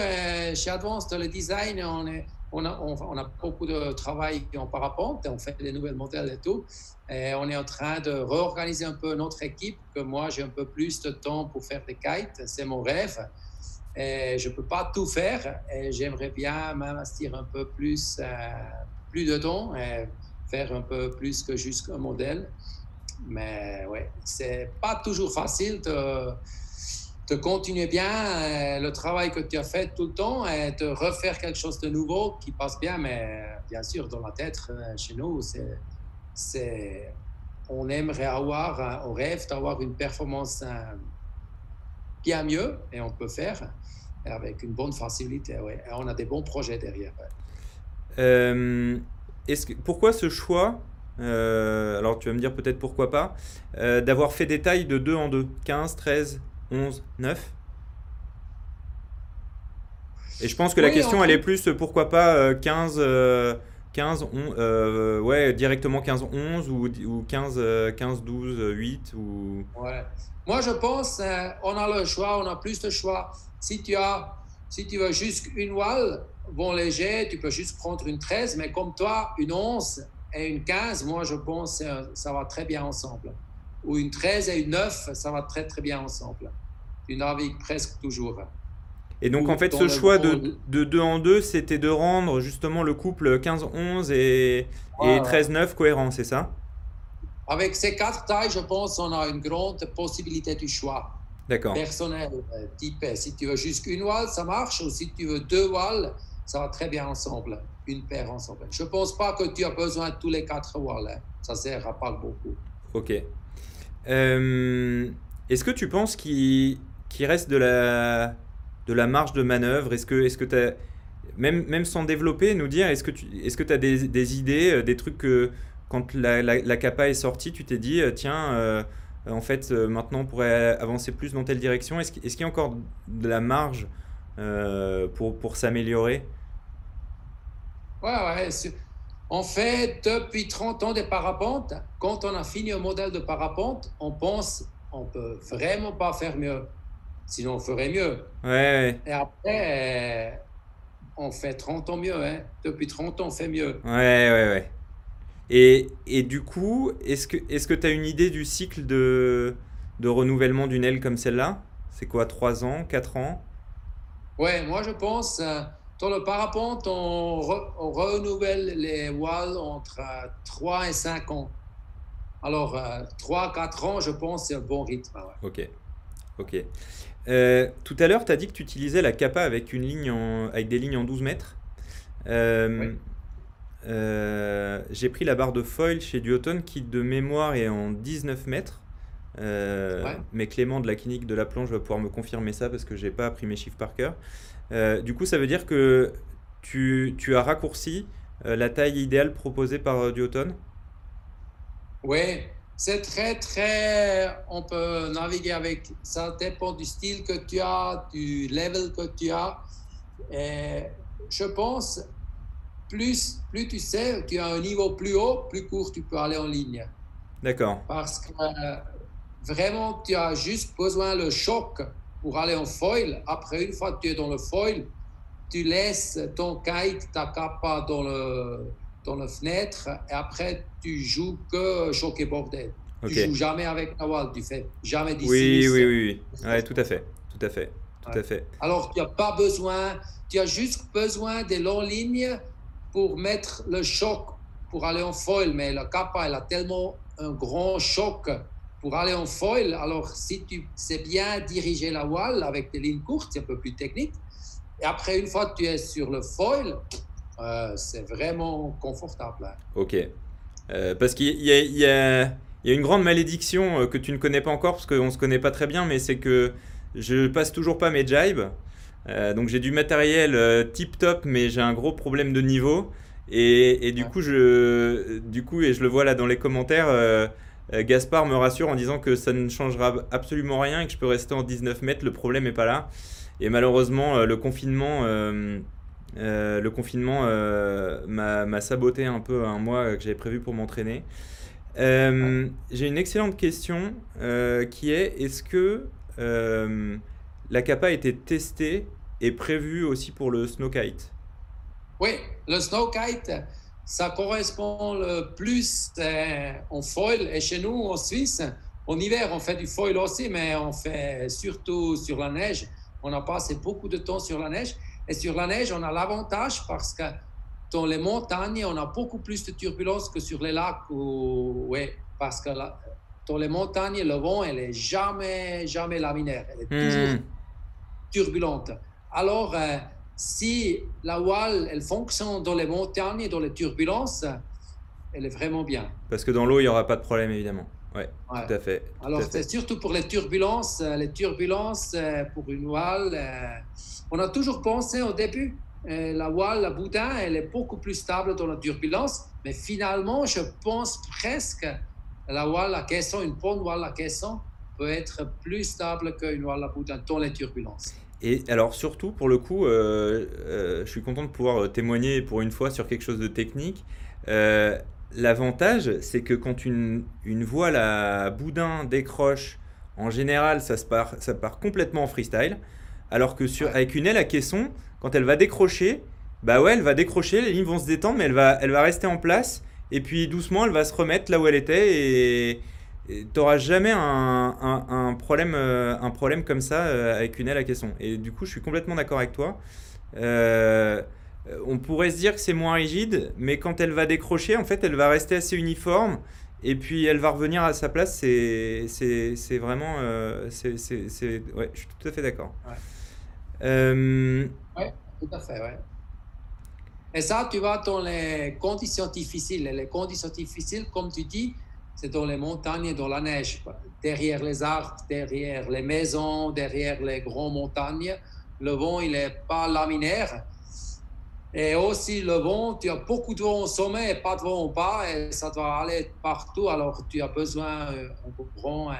[0.54, 5.56] chez Advanced, le design, on, est, on, a, beaucoup de travail en parapente, on fait
[5.58, 6.64] des nouvelles modèles et tout.
[7.08, 10.66] On est en train de réorganiser un peu notre équipe, que moi j'ai un peu
[10.66, 13.18] plus de temps pour faire des kites, c'est mon rêve.
[13.96, 18.26] Je ne peux pas tout faire et j'aimerais bien m'investir un peu plus, euh,
[19.10, 20.08] plus de temps et
[20.48, 22.50] faire un peu plus que juste un modèle.
[23.26, 26.30] Mais ouais, c'est pas toujours facile de,
[27.32, 30.86] de continuer bien euh, le travail que tu as fait tout le temps et de
[30.86, 32.98] refaire quelque chose de nouveau qui passe bien.
[32.98, 35.40] Mais bien sûr, dans la tête, euh, chez nous,
[36.34, 37.14] c'est,
[37.70, 40.62] on aimerait avoir, on rêve d'avoir une performance
[42.22, 43.72] bien mieux et on peut faire
[44.26, 45.58] avec une bonne facilité.
[45.58, 45.82] Ouais.
[45.92, 47.12] on a des bons projets derrière.
[48.18, 48.98] Euh,
[49.48, 50.80] est-ce que, pourquoi ce choix
[51.20, 53.34] euh, Alors tu vas me dire peut-être pourquoi pas,
[53.78, 56.40] euh, d'avoir fait des tailles de 2 en 2, 15, 13,
[56.72, 57.52] 11, 9
[60.40, 63.00] Et je pense que la question elle est plus pourquoi pas 15,
[63.92, 64.26] 15
[65.22, 67.60] ouais, directement 15, 11 ou, ou 15,
[67.96, 69.64] 15, 12, 8 ou...
[69.76, 70.04] Ouais.
[70.46, 71.20] Moi je pense
[71.62, 73.32] on a le choix, on a plus de choix
[73.62, 74.34] si tu as,
[74.68, 78.72] si tu veux juste une voile, bon léger, tu peux juste prendre une 13, mais
[78.72, 80.04] comme toi, une 11
[80.34, 81.82] et une 15, moi je pense
[82.14, 83.32] ça va très bien ensemble.
[83.84, 86.50] Ou une 13 et une 9, ça va très très bien ensemble.
[87.08, 88.40] Tu navigues presque toujours.
[89.20, 92.82] Et donc en fait ce choix de, de 2 en 2, c'était de rendre justement
[92.82, 94.66] le couple 15-11 et,
[95.00, 96.52] 13-9 cohérent, c'est ça?
[97.46, 101.12] Avec ces quatre tailles, je pense qu'on a une grande possibilité du choix
[101.58, 103.04] personnel, euh, type.
[103.14, 104.80] Si tu veux juste une voile, ça marche.
[104.80, 106.12] Ou si tu veux deux voiles,
[106.46, 107.60] ça va très bien ensemble.
[107.86, 108.66] Une paire ensemble.
[108.70, 111.08] Je ne pense pas que tu as besoin de tous les quatre voiles.
[111.08, 111.20] Hein.
[111.42, 112.54] Ça ne sert à pas beaucoup.
[112.94, 113.12] Ok.
[114.08, 115.10] Euh,
[115.48, 116.78] est-ce que tu penses qu'il
[117.20, 118.34] reste de la,
[118.86, 120.74] de la marge de manœuvre Est-ce que tu as.
[121.38, 124.72] Même, même sans développer, nous dire, est-ce que tu est que as des, des, idées,
[124.72, 125.50] euh, des trucs que
[125.88, 128.52] quand la, la, capa est sortie, tu t'es dit, tiens,
[129.26, 132.44] euh, en fait, euh, maintenant, on pourrait avancer plus dans telle direction Est-ce qu'il y
[132.44, 133.86] a encore de la marge
[134.38, 136.26] euh, pour, pour s'améliorer?
[138.02, 138.48] Ouais.
[139.30, 143.92] En fait, depuis 30 ans de parapente, quand on a fini un modèle de parapente,
[144.00, 146.66] on pense on peut vraiment pas faire mieux.
[147.32, 148.26] Sinon, on ferait mieux.
[148.44, 150.38] Ouais, Et après,
[151.16, 152.14] on fait 30 ans mieux.
[152.14, 152.40] Hein.
[152.62, 153.80] Depuis 30 ans, on fait mieux.
[153.86, 154.70] Ouais, ouais, ouais.
[155.48, 159.56] Et, et du coup, est-ce que tu as une idée du cycle de,
[159.98, 161.62] de renouvellement d'une aile comme celle-là?
[161.88, 163.42] C'est quoi, 3 ans, 4 ans?
[164.38, 165.62] Ouais, moi je pense, euh,
[166.00, 170.02] dans le parapente, on, renouvelle les voiles entre
[170.44, 171.50] 3 et 5 ans.
[172.42, 175.18] Alors, 3-4 euh, ans, je pense, c'est un bon rythme.
[175.42, 175.66] Ok.
[176.38, 176.64] Ok.
[177.28, 180.10] Euh, tout à l'heure, tu as dit que tu utilisais la capa avec, une ligne
[180.52, 181.56] avec des lignes en 12 mètres.
[182.26, 182.96] oui.
[183.86, 188.46] Euh, j'ai pris la barre de foil chez Duotone qui de mémoire est en 19
[188.46, 188.80] mètres.
[189.38, 192.84] Euh, mais Clément de la clinique de la plonge va pouvoir me confirmer ça parce
[192.84, 194.14] que j'ai pas appris mes chiffres par cœur.
[194.72, 196.12] Euh, du coup, ça veut dire que
[196.60, 198.06] tu, tu as raccourci
[198.44, 200.54] la taille idéale proposée par Duotone
[202.02, 202.40] Oui,
[202.76, 204.44] c'est très très.
[204.48, 205.90] On peut naviguer avec.
[206.02, 209.58] Ça dépend du style que tu as, du level que tu as.
[210.30, 210.84] Et
[211.30, 212.00] je pense,
[212.88, 216.36] plus, plus tu sais, tu as un niveau plus haut, plus court tu peux aller
[216.36, 216.86] en ligne.
[217.42, 217.80] D'accord.
[217.88, 218.32] Parce que
[219.44, 221.82] vraiment, tu as juste besoin le choc
[222.20, 223.22] pour aller en foil.
[223.26, 224.86] Après, une fois que tu es dans le foil,
[225.50, 228.72] tu laisses ton kite, ta capa dans le,
[229.04, 232.72] dans la fenêtre et après, tu joues que choc et bordel.
[233.06, 235.30] Tu joues jamais avec la wall, tu fais jamais d'ici.
[235.30, 236.48] Oui, oui, oui, oui.
[236.48, 237.04] Ouais, tout à fait.
[237.30, 237.72] Tout à fait.
[238.02, 238.46] Tout à fait.
[238.60, 242.38] Alors, tu n'as pas besoin, tu as juste besoin des longues lignes
[242.92, 244.28] pour mettre le choc
[244.70, 245.52] pour aller en foil.
[245.52, 248.30] Mais la capa, elle a tellement un grand choc
[248.80, 249.74] pour aller en foil.
[249.74, 253.58] Alors, si tu sais bien diriger la wall avec des lignes courtes, c'est un peu
[253.58, 254.12] plus technique.
[254.80, 256.76] Et après, une fois que tu es sur le foil,
[257.40, 259.44] euh, c'est vraiment confortable.
[259.44, 259.54] Hein.
[259.74, 259.96] Ok.
[260.70, 262.30] Euh, parce qu'il y, y, a
[262.64, 265.38] une grande malédiction euh, que tu ne connais pas encore, parce qu'on ne se connaît
[265.38, 266.52] pas très bien, mais c'est que
[266.94, 268.40] je passe toujours pas mes jibes.
[269.34, 272.92] donc j'ai du matériel tip top, mais j'ai un gros problème de niveau.
[273.30, 277.30] Et, et du, coup, je, du coup, et je le vois là dans les commentaires,
[277.72, 281.06] Gaspard me rassure en disant que ça ne changera absolument rien et que je peux
[281.06, 282.90] rester en 19 mètres, le problème n'est pas là.
[283.40, 285.06] Et malheureusement, le confinement
[286.16, 291.04] euh, le confinement euh, m'a saboté un peu un mois que j'avais prévu pour m'entraîner.
[291.78, 293.94] Euh, j'ai une excellente question
[294.70, 295.88] qui est est-ce que
[297.50, 298.86] la capa a été testée
[299.20, 301.12] et prévue aussi pour le snowkite
[302.00, 302.16] Oui,
[302.48, 303.32] le snowkite,
[303.84, 305.92] ça correspond le plus
[306.70, 307.22] en foil.
[307.32, 308.42] Et chez nous, en Suisse,
[308.86, 312.68] en hiver, on fait du foil aussi, mais on fait surtout sur la neige.
[313.02, 314.76] On a passé beaucoup de temps sur la neige.
[315.08, 317.02] Et sur la neige, on a l'avantage parce que
[317.72, 320.90] dans les montagnes, on a beaucoup plus de turbulences que sur les lacs.
[320.90, 322.50] Où, ouais, parce que
[323.26, 326.46] dans les montagnes, le vent, elle est jamais, jamais laminaire.
[326.52, 326.90] Elle est hmm.
[326.90, 327.18] toujours
[328.10, 328.70] turbulente.
[329.10, 329.78] Alors, euh,
[330.16, 334.24] si la voile, elle fonctionne dans les montagnes, dans les turbulences,
[335.12, 335.90] elle est vraiment bien.
[336.10, 337.66] Parce que dans l'eau, il n'y aura pas de problème, évidemment.
[337.94, 338.46] Oui, ouais.
[338.46, 338.82] tout à fait.
[339.04, 340.80] Alors, c'est surtout pour les turbulences.
[340.80, 343.64] Euh, les turbulences, euh, pour une voile,
[344.10, 345.56] on a toujours pensé au début,
[345.88, 350.26] euh, la voile, la boudin, elle est beaucoup plus stable dans la turbulence, mais finalement,
[350.26, 351.66] je pense presque
[352.28, 354.38] la voile à caisson, une bonne voile à caisson,
[354.78, 357.94] peut être plus stable qu'une voile à boudin dans les turbulences.
[358.20, 362.40] Et alors surtout, pour le coup, euh, euh, je suis content de pouvoir témoigner pour
[362.40, 363.84] une fois sur quelque chose de technique.
[365.16, 369.58] L'avantage, c'est que quand une, une voile à boudin décroche,
[369.96, 372.58] en général, ça, se part, ça part complètement en freestyle.
[373.10, 374.70] Alors que sur, avec une aile à caisson,
[375.00, 376.02] quand elle va décrocher,
[376.42, 378.82] bah ouais, elle va décrocher, les lignes vont se détendre, mais elle va, elle va
[378.82, 379.62] rester en place.
[379.90, 381.94] Et puis doucement, elle va se remettre là où elle était.
[381.94, 382.62] Et
[383.08, 387.64] tu n'auras jamais un, problème, euh, un problème comme ça euh, avec une aile à
[387.64, 387.90] caisson.
[388.00, 389.58] Et du coup, je suis complètement d'accord avec toi.
[390.16, 391.02] Euh,
[391.66, 394.84] on pourrait se dire que c'est moins rigide, mais quand elle va décrocher, en fait,
[394.84, 396.20] elle va rester assez uniforme.
[396.64, 398.18] Et puis elle va revenir à sa place.
[398.18, 398.86] C'est
[399.58, 399.96] vraiment.
[400.50, 400.70] c'est
[401.54, 402.54] ouais, je suis tout à fait d'accord.
[403.62, 404.46] Euh...
[404.76, 404.84] Oui,
[405.20, 405.78] tout à fait, ouais.
[407.14, 409.64] Et ça, tu vas dans les conditions difficiles.
[409.64, 411.54] les conditions difficiles, comme tu dis,
[411.94, 413.62] c'est dans les montagnes et dans la neige.
[414.02, 418.16] Derrière les arbres, derrière les maisons, derrière les grandes montagnes,
[418.60, 420.44] le vent, il n'est pas laminaire.
[421.54, 424.64] Et aussi, le vent, tu as beaucoup de vent au sommet et pas de vent
[424.64, 426.70] en bas, et ça doit aller partout.
[426.70, 428.94] Alors, tu as besoin d'un grand euh,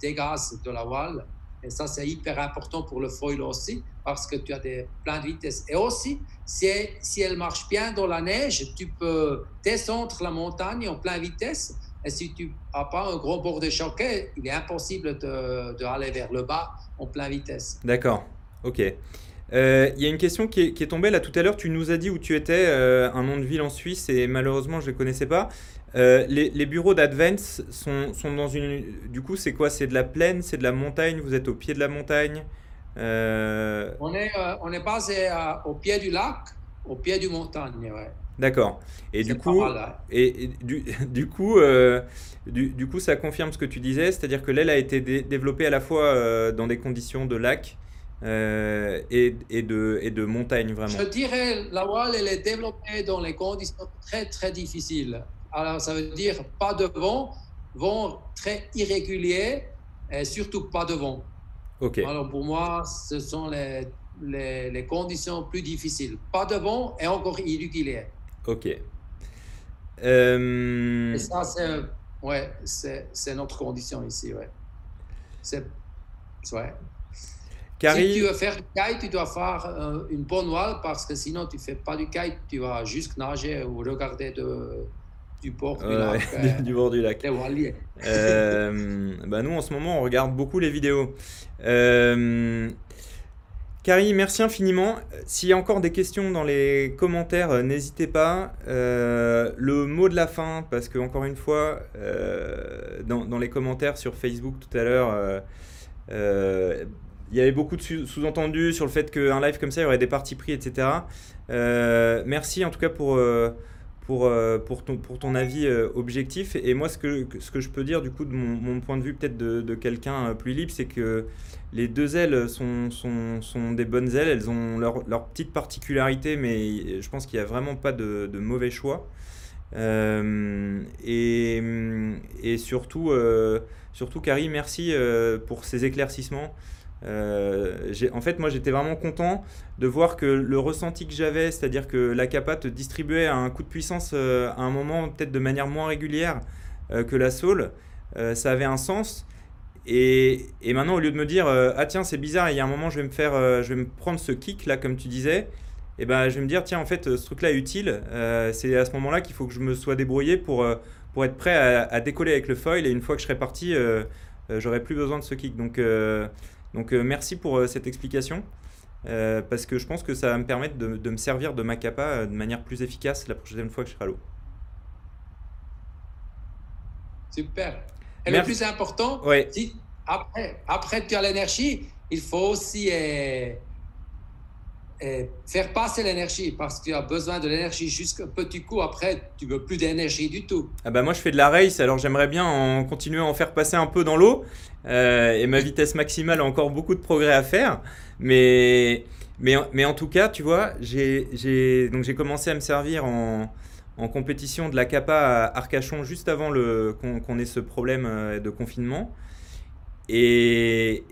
[0.00, 1.26] dégaz de la voile.
[1.62, 5.20] Et ça, c'est hyper important pour le foil aussi, parce que tu as des, plein
[5.20, 5.64] de vitesses.
[5.68, 6.68] Et aussi, si,
[7.02, 11.74] si elle marche bien dans la neige, tu peux descendre la montagne en pleine vitesse.
[12.04, 16.32] Et si tu n'as pas un gros bord de choquet, il est impossible d'aller vers
[16.32, 17.80] le bas en pleine vitesse.
[17.84, 18.24] D'accord,
[18.62, 18.80] ok.
[19.54, 21.56] Euh, il y a une question qui est, tombée là tout à l'heure.
[21.56, 24.26] Tu nous as dit où tu étais, euh, un nom de ville en Suisse, et
[24.26, 25.48] malheureusement je ne connaissais pas.
[25.94, 28.84] Euh, les, bureaux d'Advance sont, sont, dans une.
[29.08, 29.70] Du coup, c'est quoi?
[29.70, 32.44] C'est de la plaine C'est de la montagne Vous êtes au pied de la montagne?
[32.98, 35.30] Euh, on, est, euh, on est basé
[35.64, 36.36] au pied du lac,
[36.84, 38.10] au pied du montagne, ouais.
[38.38, 38.80] D'accord.
[39.12, 39.94] Et du coup, hein.
[40.10, 41.58] et, du, du, coup,
[42.46, 45.66] du, du, coup, ça confirme ce que tu disais, c'est-à-dire que l'aile a été développée
[45.66, 47.78] à la fois dans des conditions de lac
[48.24, 50.98] et, et, de, et de montagne, vraiment.
[50.98, 55.22] Je dirais, la voile, elle est développée dans les conditions très, très difficiles.
[55.52, 57.34] Alors, ça veut dire pas de vent,
[57.74, 59.64] vent très irrégulier
[60.10, 61.22] et surtout pas de vent.
[61.80, 61.98] Ok.
[61.98, 63.86] Alors, pour moi, ce sont les,
[64.22, 66.18] les, conditions plus difficiles.
[66.32, 68.06] Pas de vent et encore irrégulier.
[68.46, 68.68] Ok.
[70.02, 71.14] Euh...
[71.14, 71.80] Et ça, c'est
[72.22, 72.52] ouais,
[73.34, 74.32] notre condition ici.
[74.32, 74.48] Ouais.
[75.42, 75.64] C'est.
[76.52, 76.72] Ouais.
[77.80, 81.14] Si tu veux faire du kite, tu dois faire euh, une bonne voile parce que
[81.14, 84.84] sinon tu ne fais pas du kite, tu vas juste nager ou regarder de,
[85.40, 86.62] du bord du lac.
[86.64, 87.24] du bord du lac.
[88.04, 91.14] Euh, bah nous, en ce moment, on regarde beaucoup les vidéos.
[91.64, 92.68] Euh,
[93.88, 94.96] Carrie, merci infiniment.
[95.24, 98.52] S'il y a encore des questions dans les commentaires, euh, n'hésitez pas.
[98.66, 103.96] Euh, le mot de la fin, parce que encore une fois, euh, dans, les commentaires
[103.96, 105.42] sur Facebook tout à l'heure,
[107.30, 109.86] il y avait beaucoup de sous-entendus sur le fait qu'un live comme ça, il y
[109.86, 110.88] aurait des parties pris, etc.
[111.48, 113.20] merci en tout cas pour,
[114.02, 114.30] pour,
[114.66, 116.56] pour, ton, pour ton avis objectif.
[116.56, 119.02] Et moi, ce que, ce que je peux dire, du coup, de mon, point de
[119.02, 121.26] vue peut-être de, de quelqu'un plus libre, c'est que
[121.72, 126.36] les deux ailes sont, sont, sont, des bonnes ailes, elles ont leur, leur petite particularité,
[126.36, 129.06] mais je pense qu'il n'y a vraiment pas de, de mauvais choix.
[129.76, 131.62] Euh, et,
[132.42, 133.60] et, surtout, euh,
[133.92, 136.54] surtout, Carrie, merci euh, pour ces éclaircissements.
[137.04, 139.44] En fait, moi, j'étais vraiment content
[139.78, 143.62] de voir que le ressenti que j'avais, c'est-à-dire que la capa te distribuait un coup
[143.62, 146.40] de puissance à un moment, peut-être de manière moins régulière
[146.90, 147.70] que la saule,
[148.34, 149.26] ça avait un sens.
[149.90, 152.64] Et, maintenant, au lieu de me dire, euh, ah tiens, c'est bizarre, il y a
[152.64, 154.96] un moment, je vais me faire, euh, je vais me prendre ce kick là, comme
[154.96, 155.48] tu disais,
[155.98, 158.02] et eh ben, je vais me dire, tiens, en fait, ce truc-là est utile.
[158.12, 160.64] Euh, c'est à ce moment-là qu'il faut que je me sois débrouillé pour,
[161.12, 162.86] pour être prêt à, décoller avec le foil.
[162.86, 163.74] Et une fois que je serai parti,
[164.48, 165.56] j'aurai plus besoin de ce kick.
[165.56, 165.80] Donc,
[166.78, 168.42] donc merci pour cette explication.
[169.04, 171.76] parce que je pense que ça va me permettre de, de me servir de ma
[171.76, 174.18] capa de manière plus efficace la prochaine fois que je serai à l'eau.
[177.30, 177.82] Super.
[178.26, 179.74] Et le plus important, si
[180.06, 183.52] après, après tu as l'énergie, il faut aussi euh,
[185.02, 188.82] euh, faire passer l'énergie parce que tu as besoin de l'énergie jusqu'à petit coup.
[188.82, 190.70] Après, tu veux plus d'énergie du tout.
[190.84, 193.34] Ah bah moi, je fais de la race, alors j'aimerais bien en continuer à en
[193.34, 194.44] faire passer un peu dans l'eau.
[194.86, 197.80] Euh, et ma vitesse maximale a encore beaucoup de progrès à faire.
[198.18, 199.04] Mais,
[199.38, 203.52] mais, mais en tout cas, tu vois, j'ai commencé à me servir en,
[203.98, 206.50] en compétition de la Capa à Arcachon juste avant
[207.00, 209.12] qu'on ait ce problème euh, de confinement.
[210.08, 211.04] Et,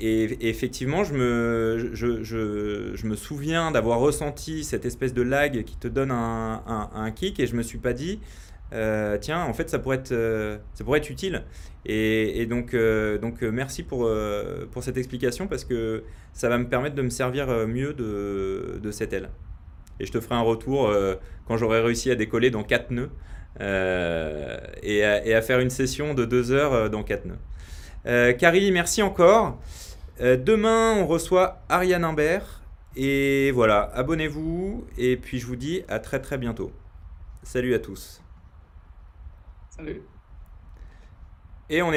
[0.49, 6.11] effectivement, je me, je, me souviens d'avoir ressenti cette espèce de lag qui te donne
[6.11, 8.21] un, kick et je me suis pas dit,
[8.73, 11.45] euh, tiens, en fait, ça pourrait être, euh, ça pourrait être utile.
[11.85, 12.75] Et, donc,
[13.21, 14.11] donc merci pour,
[14.73, 18.91] pour cette explication parce que ça va me permettre de me servir mieux de, de
[18.91, 19.31] cette aile
[20.01, 21.15] et je te ferai un retour euh,
[21.47, 23.11] quand j'aurai réussi à décoller dans 4 nœuds
[23.61, 27.39] euh, et, à, faire une session de 2 heures euh, dans 4 nœuds.
[28.07, 29.59] Carrie, merci encore.
[30.21, 32.63] demain, on reçoit Ariane Imbert.
[32.97, 34.87] Et voilà, abonnez-vous.
[34.97, 36.73] Et puis, je vous dis à très très bientôt.
[37.43, 38.23] Salut à tous.
[39.71, 40.03] Salut.
[41.69, 41.95] Et on est